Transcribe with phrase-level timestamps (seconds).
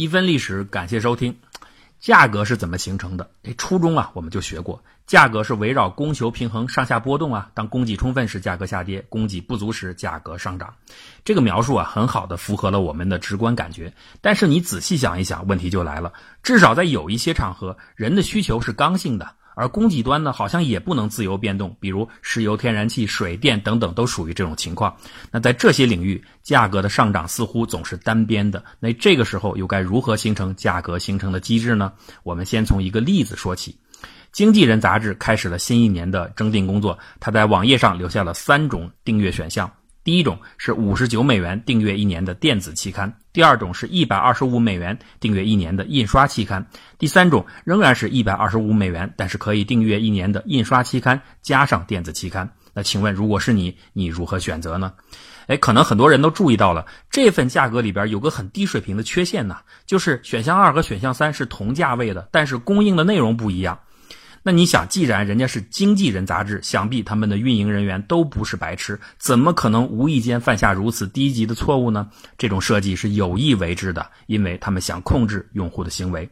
[0.00, 1.36] 一分历史，感谢收听。
[1.98, 3.30] 价格是怎么形成的？
[3.42, 7.50] 哎，初中啊，我们就学过，价格是围绕供求平衡上下波动啊。
[7.52, 10.72] 当供给充分时，价格下跌；供给不足时，价格上涨。
[11.22, 13.92] 这个描述啊，很好的符合了我们的直观感觉。
[14.22, 16.14] 但是你仔细想一想，问题就来了。
[16.42, 19.34] 至少在有一些场合，人的需求是刚性的。
[19.54, 24.96] 而供给端呢，好像也不能自由变动，比如石油、天然气、水电等等，都属于这种情况。
[25.30, 28.64] 那在这些领域，价格的上涨似乎总是单边的。
[28.78, 31.92] 那这个时候又该如何形成价格形成的机制呢？
[32.22, 33.76] 我们先从一个例子说起。
[34.32, 39.70] 《经纪人》杂志开始了新一年的征订工作，他在网页上留下了三种订阅选项。
[40.10, 46.66] 第一种是五十九美元订阅一年的电子期刊，第二种是一百二十五美元订阅一年的印刷期刊，
[46.98, 52.50] 第三种仍然是一百二十五美元，但是可以订阅一年的印刷期刊加上电子期刊。
[52.74, 54.92] 那请问，如果是你，你如何选择呢？
[55.46, 63.78] 哎，可能很多人都注意到了，这份价格里边有个很低水平的缺陷呢，就是选项二和选项三是同价位的，但是供应的内容不一样。
[64.42, 72.08] 那你想，既然人家是经纪人杂志，想必他们的运营人员都不是白痴，怎么可能无意间犯下如此低级的错误呢？
[72.38, 76.28] 这种设计是有意为之的，因为他们想控制用户的行为。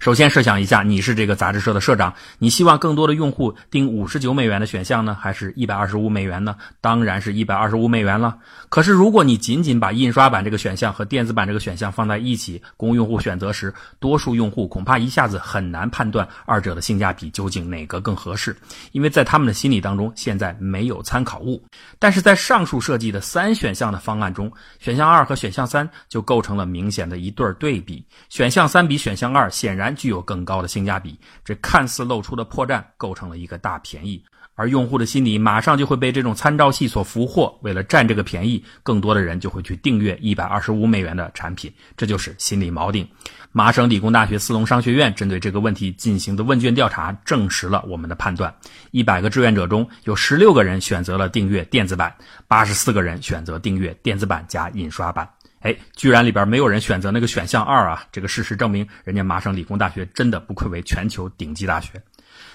[0.00, 6.56] 首先设想一下，你是这个杂志社的社长，你希望更多的用户订五十九美元的选项呢，还是一百二十五美元呢？
[6.80, 8.36] 当然是一百二十五美元了。
[8.68, 18.54] 可是如果你仅仅把印刷版这个选项和电子版这个选项放在一起供用户选择时，多数用户恐怕一下子很难判断二者的性价比究竟哪个更合适，
[18.92, 21.64] 因为在他们的心理当中现在没有参考物。
[21.98, 29.83] 但是在上述设计的三选项的方案中，选项二和选项三就构成了明显的一对对比，选项三比选项二显然。
[29.84, 37.56] 然具有更高的性价比，这看似露出的破绽构成了一个大便宜，而用户的心理马上就会被这种参照系所俘获。
[37.62, 43.06] 为了占这个便宜，更多的人就会去订阅一百二十五美元的产品，这就是心理锚定。
[43.52, 48.52] 麻省理工大学斯隆商学院针对这个问题进行的问卷调查，证实了我们的判断。
[48.90, 52.12] 一百个志愿者中有十六个人选择了订阅电子版，
[52.48, 55.28] 八十四个人选择订阅电子版加印刷版。
[55.64, 58.04] 哎，居然里边没有人选择那个选项二啊！
[58.12, 62.02] 这个事实证明，人家麻省理工大学真的不愧为全球顶级大学。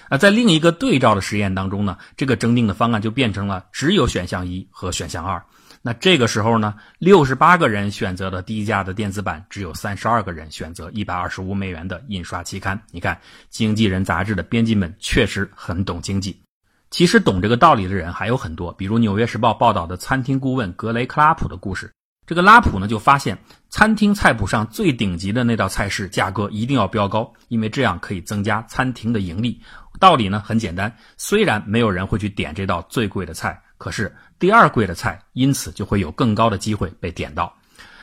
[0.08, 5.44] 那在另一个对照的实验当中呢，这个征订的方案就变成了只有选项一和选项二。
[5.82, 12.80] 那这个时候呢，六十八个人选择了低价的电子版，只有三十二个人选择一百二十五美元的印刷期刊。
[12.92, 13.16] 你看，
[13.48, 16.40] 《经纪人》杂志的编辑们确实很懂经济。
[16.90, 21.90] 其实懂这个道理的人还有很多，比如《纽约时报》报道的餐厅顾问格雷克拉普的故事。
[22.30, 23.36] 这个拉普呢就发现，
[23.70, 29.60] 餐厅菜谱上最顶级的那道菜式价格一定要标高，因为这样可以增加餐厅的盈利。
[29.98, 37.52] 道理呢很简单，虽然没有人会去点这道最贵的菜，可是第二贵的菜因此就会有更高的机会被点到。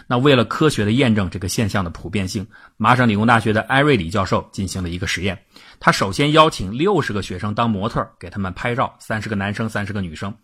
[0.10, 2.46] 那为了科学的验证这个现象的普遍性，
[2.76, 5.42] 麻省理工大学的艾瑞里教授进行了一个实验。
[5.80, 10.36] 他首先邀请六十个学生当模特，给他们拍照，三十个男生，三十个女生。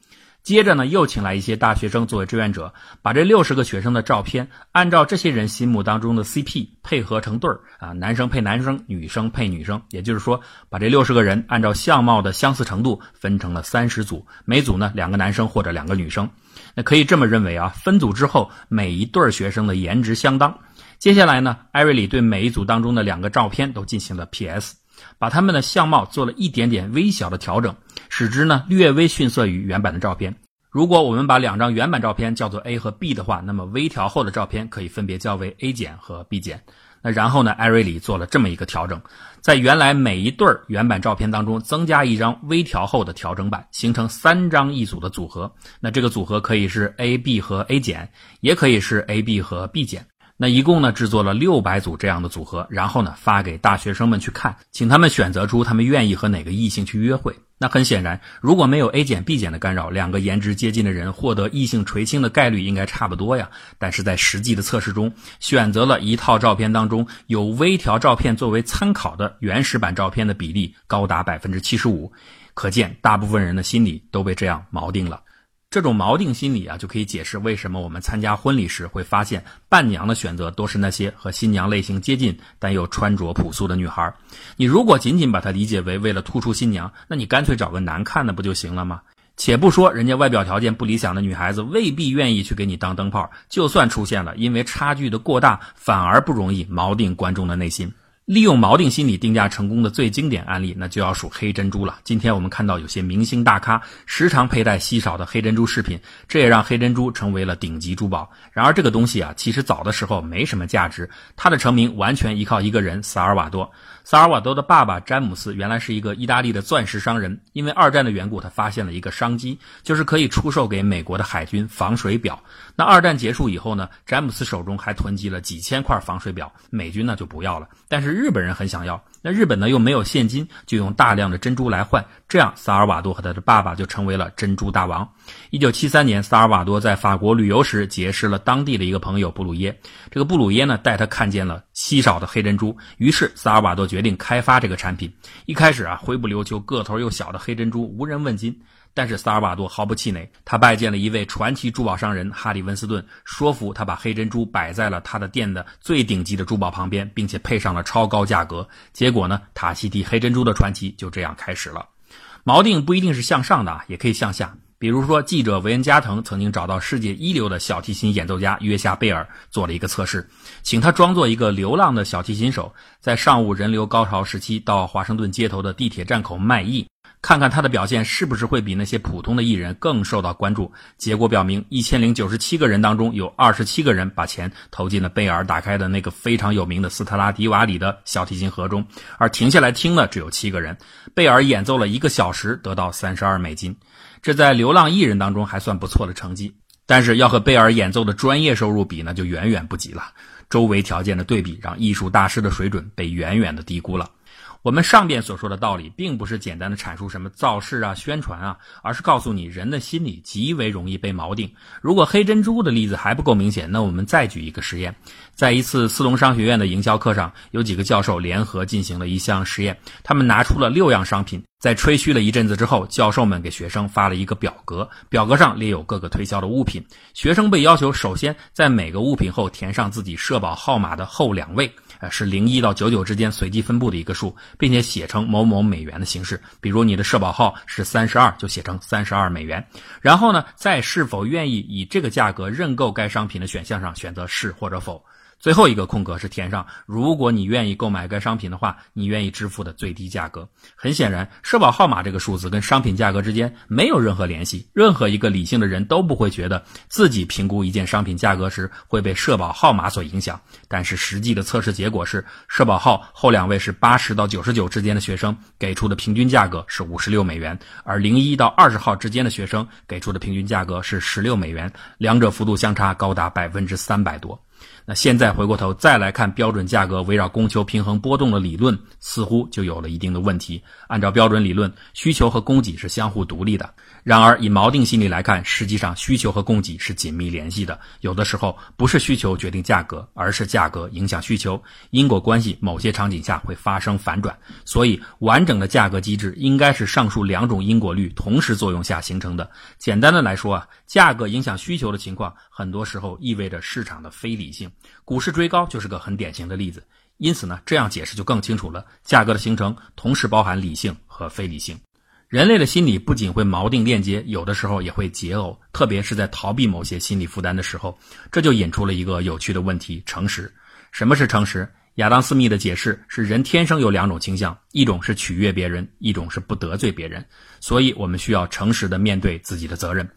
[0.44, 9.82] 接着呢，又请来一些大学生作为志愿者，把这六十个学生的照片按照这些人心目当中的 CP 配合成对儿啊，男生配男生，女生配女生。
[9.92, 16.30] 也就是说，把这六十个人按照相貌的相似程度分成了三十组，每组呢两个男生或者两个女生。
[16.76, 20.60] 那可以这么认为啊，分组之后每一对学生的颜值相当。
[21.00, 24.76] 接下来呢，艾瑞里对每一组当中的两个照片都进行了 PS。
[25.18, 27.76] 把他们的相貌做了一点点微小的调整，
[28.10, 30.36] 使之呢略微逊色于原版的照片。
[30.70, 36.60] 如果我们把两张原版照片叫做 A 和 B 的话，那么微调后的照片可以分别叫为 A 减和 B 减。
[37.06, 39.00] 那然后呢，艾瑞里做了这么一个调整，
[39.42, 45.54] 在原来每一对原版照片当中增加一张微调后的调整版，形成三张一组的组合。
[45.82, 48.10] 那这个组合可以是 A、B 和 A 减，
[48.40, 50.08] 也可以是 A、B 和 B 减。
[50.36, 57.36] 那一共呢制作了六百组这样的组合，然后呢发给大学生们去看，请他们选择出他们愿意和哪个异性去约会。
[57.60, 63.50] 那很显然，如果没有 A 减 B 减的干扰，两个颜值接近的人获得异性垂青的概率应该差不多呀。
[63.78, 72.12] 但是在实际的测试中，选择了一套照片当中有微调照片作为参考的原始版照片的比例高达百分之七十五，
[72.54, 75.22] 可见大部分人的心理都被这样锚定了。
[75.74, 84.14] 这种锚定心理啊，就可以解释为什么我们参加婚礼时会发现伴娘的选择都是那些和新娘类型接近但又穿着朴素的女孩。
[84.56, 89.02] 你如果仅仅把它理解为为了突出新娘，那你干脆找个难看的不就行了吗？
[89.36, 97.92] 且不说人家外表条件不理想的女孩子未必愿意去给你当灯泡，就算出现了，因为差距的过大，反而不容易锚定观众的内心。
[98.26, 102.00] 利用锚定心理定价成功的最经典案例，那就要数黑珍珠了。
[102.06, 108.32] 今天我们看到有些明星大咖时常佩戴稀少的黑珍珠饰品，这也让黑珍珠成为了顶级珠宝。
[108.54, 113.70] 然而这个东西啊，其实早的时候没什么价值，它的成名完全依靠一个人——萨尔瓦多。
[114.06, 122.42] 萨尔瓦多的爸爸詹姆斯原来是一个意大利的钻石商人，因为二战的缘故，他发现了一个商机，就是可以出售给美国的海军防水表。
[122.76, 129.04] 那二战结束以后呢，詹姆斯手中还囤积了几千块防水表，美军呢就不要了，但是日本人很想要。
[129.26, 135.08] 那日本呢又没有现金，就用大量的珍珠来换，这样萨尔瓦多和他的爸爸就成为了珍珠大王。
[135.50, 139.80] 一九七三年，萨尔瓦多在法国旅游时结识了当地的一个朋友布鲁耶，
[140.12, 145.10] 这个布鲁耶呢带他看见了稀少的黑珍珠，于是萨尔瓦多决定开发这个产品。
[145.46, 148.54] 一开始啊，灰不溜秋、个头又小的黑珍珠无人问津。
[148.94, 158.68] 但是萨尔瓦多毫不气馁，他拜见了一位传奇珠宝商人哈里温斯顿，说服他把黑珍珠摆在了他的店的最顶级的珠宝旁边，并且配上了超高价格。
[158.92, 161.88] 结果呢，塔希提黑珍珠的传奇就这样开始了。
[162.46, 164.56] 锚定不一定是向上的，也可以向下。
[164.78, 170.30] 比如说，记者维恩加藤曾经找到世界一流的小提琴演奏家约夏贝尔做了一个测试，
[170.62, 176.86] 请他装作一个流浪的小提琴手，在上午人流高潮时期到华盛顿街头的地铁站口卖艺。
[177.24, 180.70] 看看他的表现是不是会比那些普通的艺人更受到关注？
[180.98, 188.86] 结果表明，一千零九十七个人当中，有二十七个人把钱投进了贝尔打开的那个非常有名的斯特拉迪瓦里的小提琴盒中，
[189.18, 190.78] 而停下来听的只有七个人。
[191.16, 193.74] 贝尔演奏了一个小时，得到三十二美金，
[194.22, 196.54] 这在流浪艺人当中还算不错的成绩。
[196.86, 200.04] 但是要和贝尔演奏的专业收入比，那就远远不及了。
[200.50, 204.10] 周围条件的对比，让艺术大师的水准被远远的低估了。
[204.64, 211.52] 我们上边所说的道理，并不是简单的阐述什么造势啊、宣传啊，而是告诉你人的心理极为容易被锚定。
[211.82, 214.96] 如果黑珍珠的例子还不够明显，那我们再举一个实验。
[215.36, 221.44] 在一次斯隆商学院的营销课上，有几个教授联合进行了一项实验，他们拿出了六样商品。
[221.60, 226.86] 在吹嘘了一阵子之后，教授们给学生发了一个表格，表格上列有各个推销的物品。
[227.14, 236.38] 学生被要求首先在每个物品后填上自己社保号码的后两位，呃，是零一到九九之间随机分布的一个数，并且写成某某美元的形式。
[236.60, 239.66] 比如你的社保号是三十二，就写成三十二美元。
[240.02, 245.02] 然后呢，在是否愿意以这个价格认购该商品的选项上选择是或者否。
[245.44, 250.48] 最后一个空格是填上，如果你愿意购买该商品的话，你愿意支付的最低价格。
[250.74, 254.66] 很显然，社保号码这个数字跟商品价格之间没有任何联系。
[254.72, 260.40] 任何一个理性的人都不会觉得自己评估一件商品价格时会被社保号码所影响。
[260.70, 274.42] 但是实际的测试结果是，社保号后两位是八十到九十九之间的学生给出的平均价格是五十六美元，而零一到二十号之间的学生给出的平均价格是十六美元，两者幅度相差高达百分之三百多。
[274.86, 280.62] 那现在回过头再来看标准价格围绕供求平衡波动的理论，似乎就有了一定的问题。
[280.88, 283.74] 按照标准理论，需求和供给是相互独立的。
[284.04, 287.80] 然而，以锚定心理来看，实际上需求和供给是紧密联系的。
[288.02, 294.38] 有的时候不是需求决定价格，而是价格影响需求，因果关系某些场景下会发生反转。
[294.66, 299.50] 所以，完整的价格机制应该是上述两种因果律同时作用下形成的。
[299.78, 304.70] 简单的来说啊，价格影响需求的情况，很多时候意味着市场的非理性。
[305.06, 306.84] 股市追高就是个很典型的例子。
[307.18, 308.86] 因此呢，这样解释就更清楚了。
[309.04, 311.80] 价格的形成同时包含理性和非理性。
[312.28, 317.96] 人类的心理不仅会锚定链接，有的时候也会解耦，特别是在逃避某些心理负担的时候，
[318.32, 320.52] 这就引出了一个有趣的问题：诚实。
[320.92, 321.72] 什么是诚实？
[321.96, 327.24] 亚当·斯密的解释是：人天生有两种倾向，一种是取悦别人，一种是不得罪别人。
[327.60, 330.10] 所以，我们需要诚实的面对自己的责任。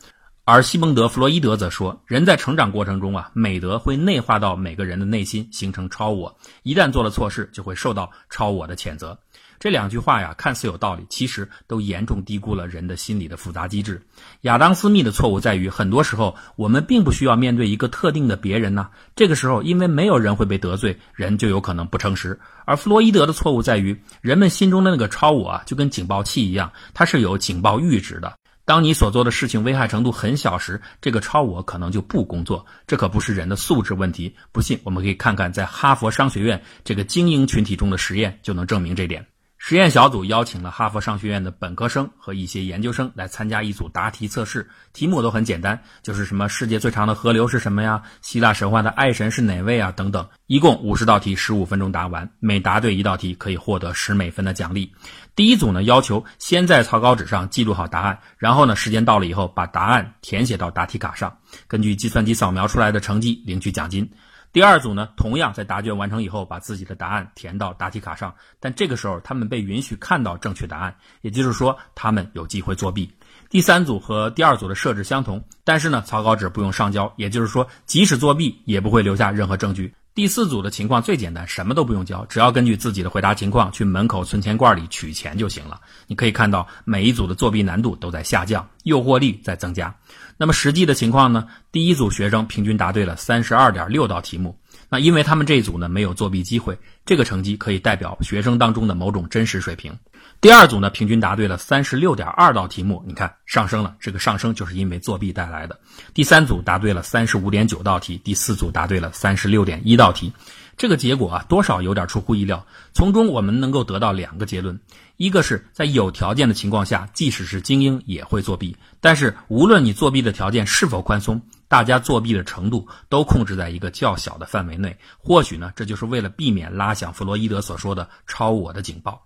[0.48, 6.32] 而西蒙德·弗洛伊德则说，人在成长过程中啊，美德会内化到每个人的内心，形成超我。
[6.62, 9.18] 一旦做了错事，就会受到超我的谴责。
[9.58, 14.00] 这两句话呀，看似有道理，其实都严重低估了人的心理的复杂机制。
[14.42, 18.88] 亚当·斯密的错误在于，很多时候我们并不需要面对一个特定的别人呢。
[19.16, 22.38] 这个时候，因为没有人会被得罪，人就有可能不诚实。
[22.64, 28.32] 而弗洛伊德的错误在于，人们心中的那个超我啊，就跟警报器一样，它是有警报阈值的。
[28.66, 32.66] 当你所做的事情危害程度很小时，这个超我可能就不工作。
[32.84, 34.34] 这可不是人的素质问题。
[34.50, 39.24] 不信，我们可以看看在哈佛商学院这个精英群体中的实验，就能证明这点。
[39.68, 48.00] 实验小组邀请了哈佛商学院的本科生和一些研究生来参加一组答题测试，题目都很简单，就是什么世界最长的河流是什么呀？
[48.22, 49.90] 希腊神话的爱神是哪位啊？
[49.90, 54.92] 等等，一共五十道题，十五分钟答完，每答对一道题可以获得十美分的奖励。
[55.34, 64.08] 第一组呢，要求先在草稿纸上记录好答案，然后呢，时间到了以后把答案填写到答题卡上，根据计算机扫描出来的成绩领取奖金。
[64.56, 73.06] 第二组呢，同样在答卷完成以后，把自己的答案填到答题卡上，但这个时候他们被允许看到正确答案，也就是说他们有机会作弊。
[73.50, 79.94] 第三组和第二组的设置相同，但是呢，草稿纸不用上交，也就是说即使作弊也不会留下任何证据。
[80.16, 85.78] 第四组的情况最简单，什么都不用交，只要根据自己的回答情况去门口存钱罐里取钱就行了。
[86.06, 89.94] 你可以看到每一组的作弊难度都在下降，诱惑力在增加。
[90.38, 91.46] 那么实际的情况呢？
[91.70, 94.58] 第一组学生平均答对了三十二点六道题目，
[94.88, 99.94] 那因为他们这一组呢没有作弊机会，这个成绩可以代表学生当中的某种真实水平。
[100.40, 105.78] 第二组呢，平均答对了三十六点二道题目，你看上升了，这个上升就是因为作弊带来的。
[106.12, 110.32] 第三组答对了三十五点九道题，第四组答对了三十六点一道题，
[110.76, 112.64] 这个结果啊，多少有点出乎意料。
[112.92, 114.78] 从中我们能够得到两个结论：
[115.16, 124.96] 一个是在有条件的情况下，即使是精英也会作弊；但是无论你作弊的条件是否宽松，大家作弊的程度都控制在一个较小的范围内。
[125.18, 129.24] 或许呢，这就是为了避免拉响弗洛伊德所说的“超我”的警报。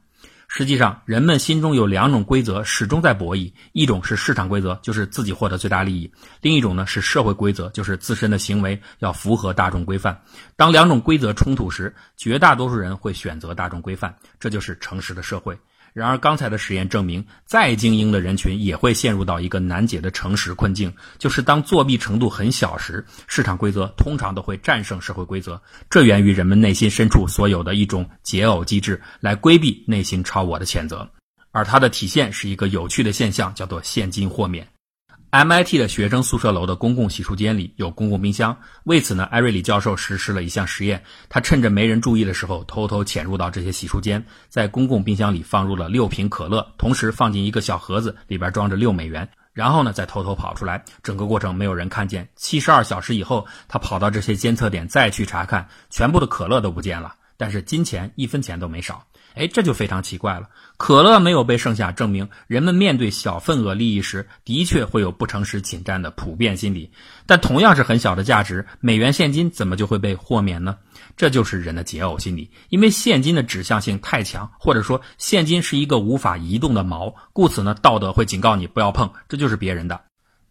[0.52, 10.20] 实际上，人们心中有两种规则始终在博弈：一种是市场规则，就是自己获得最大利益；另一种呢是社会规则，就是自身的行为要符合大众规范。
[10.56, 15.56] 当两种规则冲突时，绝大多数人会选择大众规范，这就是诚实的社会。
[15.92, 25.60] 然而，刚才的实验证明，再精英的人群也会陷入到一个难解的诚实困境，就是当作弊程度很小时，市场规则通常都会战胜社会规则。
[25.90, 31.08] 这源于人们内心深处所有的一种解耦机制，来规避内心超我的谴责。
[31.50, 34.64] 而它的体现是一个有趣的现象，叫做现金豁免。
[35.32, 41.00] MIT 的学生宿舍楼的公共洗漱间里有公共冰箱，为此呢，艾瑞里教授实施了一项实验。
[41.28, 49.28] 他趁着没人注意的时候，偷偷潜入到这些洗漱间，在公共冰箱里放入了六瓶可乐，同时放进一个小盒子，里边装着六美元。
[49.52, 50.84] 然后呢，再偷偷跑出来。
[51.00, 52.28] 整个过程没有人看见。
[52.34, 59.06] 七十二小时以后，他跑到这些监测点再去查看，全部的可乐都不见了，但是金钱一分钱都没少。
[59.34, 60.48] 哎，这就非常奇怪了。
[60.76, 66.90] 可乐没有被剩下，证明人们面对小份额利益时，的确会有不诚实侵占的普遍心理。
[67.26, 70.76] 但同样是很小的价值，美元现金怎么就会被豁免呢？
[71.16, 80.00] 这就是人的解耦心理，因为现金的指向性太强，或者说现金是一个无法移动的锚，故此呢，道德会警告你不要碰，这就是别人的。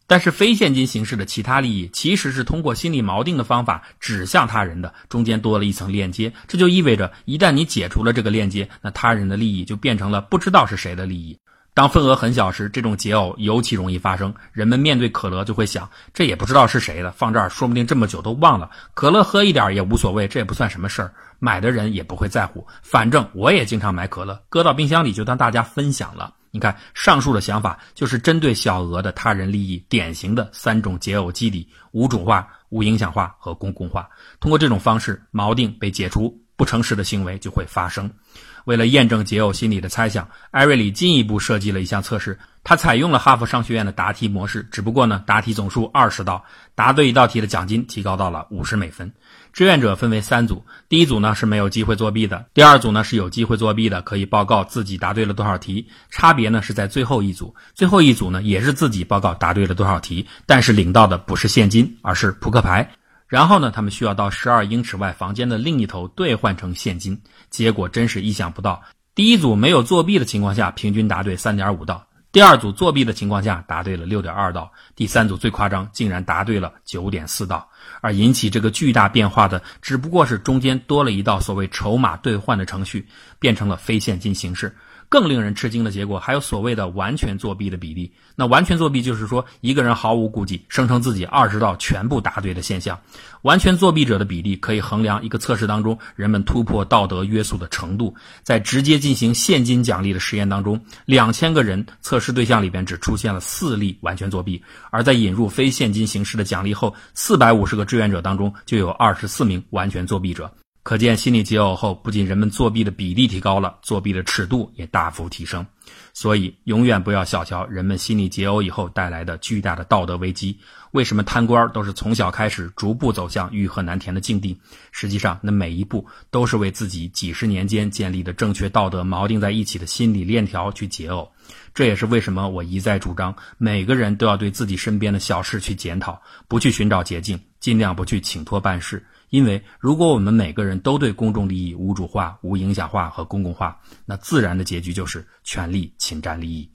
[0.09, 6.33] 但是非现金形式的其他利益，其实是通过心理锚定的方法指向他人的，中间多了一层链接。
[6.47, 11.37] 这就意味着，一旦你解除了这个链接，那他人的利益就变成了不知道是谁的利益。
[11.79, 14.33] 当份额很小时，这种解耦尤其容易发生。
[14.51, 18.69] 人们面对可乐就会想，这也不知道是谁的，放这儿说不定这么久都忘了。
[18.93, 21.13] 可乐喝一点也无所谓，这也不算什么事儿。
[21.39, 26.33] 买的人也不会在乎，反正我也经常买可乐，搁到冰箱里就当大家分享了。
[26.51, 34.05] 你看，上述的想法就是针对小额的他人利益典型的三种解耦机理：无主化、无影响化和公共化。
[34.41, 38.11] 通过这种方式，锚定被解除，不诚实的行为就会发生。
[38.65, 42.37] 为了验证解耦心理的猜想，艾瑞里进一步设计了一项测试。
[42.65, 46.43] 他采用了哈佛商学院的答题模式，只不过呢，答题总数二十道，
[46.75, 49.13] 答对一道题的奖金提高到了五十美分。
[49.53, 62.91] 志愿者分为三组，第一组呢是没有机会作弊的，第二组呢是有机会作弊的，可以报告自己答对了多少题，差别呢是在最后一组，最后一组呢也是自己报告答对了多少题，但是领到的不是现金，而是扑克牌。
[63.29, 67.21] 然后呢，他们需要到十二英尺外房间的另一头兑换成现金。
[67.51, 68.81] 结果真是意想不到，
[69.13, 72.07] 第一组没有作弊的情况下，平均答对三点五道。
[72.31, 77.69] 第二组作弊的情况下，答对了六点二道；第三组最夸张，竟然答对了九点四道。
[78.01, 83.07] 而引起这个巨大变化的，只不过是中间多了一道所谓筹码兑换的程序，
[83.39, 84.75] 变成了非现金形式。
[85.09, 88.11] 更令人吃惊的结果，还有所谓的完全作弊的比例。
[88.35, 92.97] 那完全作弊就是说，一个人毫无顾忌，声称自己二十道全部答对的现象。
[93.41, 98.13] 完全作弊者的比例可以衡量一个测试当中人们突破道德约束的程度。
[98.43, 104.61] 在直接进行现金奖励的实验当中，两千个人测试对象里边只出现了四例完全作弊；
[104.91, 110.51] 而在引入非现金形式的奖励后，四百五十个志愿者当中就有二十四名完全作弊者。
[110.89, 115.63] 可见，心理解耦后，不仅人们作弊的比例提高了，作弊的尺度也大幅提升。
[116.15, 120.57] 所以，永远不要小瞧人们心理解耦以后带来的巨大的道德危机。
[120.89, 124.59] 为什么贪官都是从小开始，逐步走向欲壑难填的境地？
[124.91, 131.29] 实际上，那每一步都是为自己几十年间建立的正确道德锚定在一起的心理链条去解耦。
[131.75, 139.05] 这也是为什么我一再主张，每个人都要对自己身边的小事去检讨，不去寻找捷径，尽量不去请托办事。
[139.29, 146.69] 因为，如果我们每个人都对公众利益无主化、无影响化和公共化，那自然的结局就是权力侵占利益。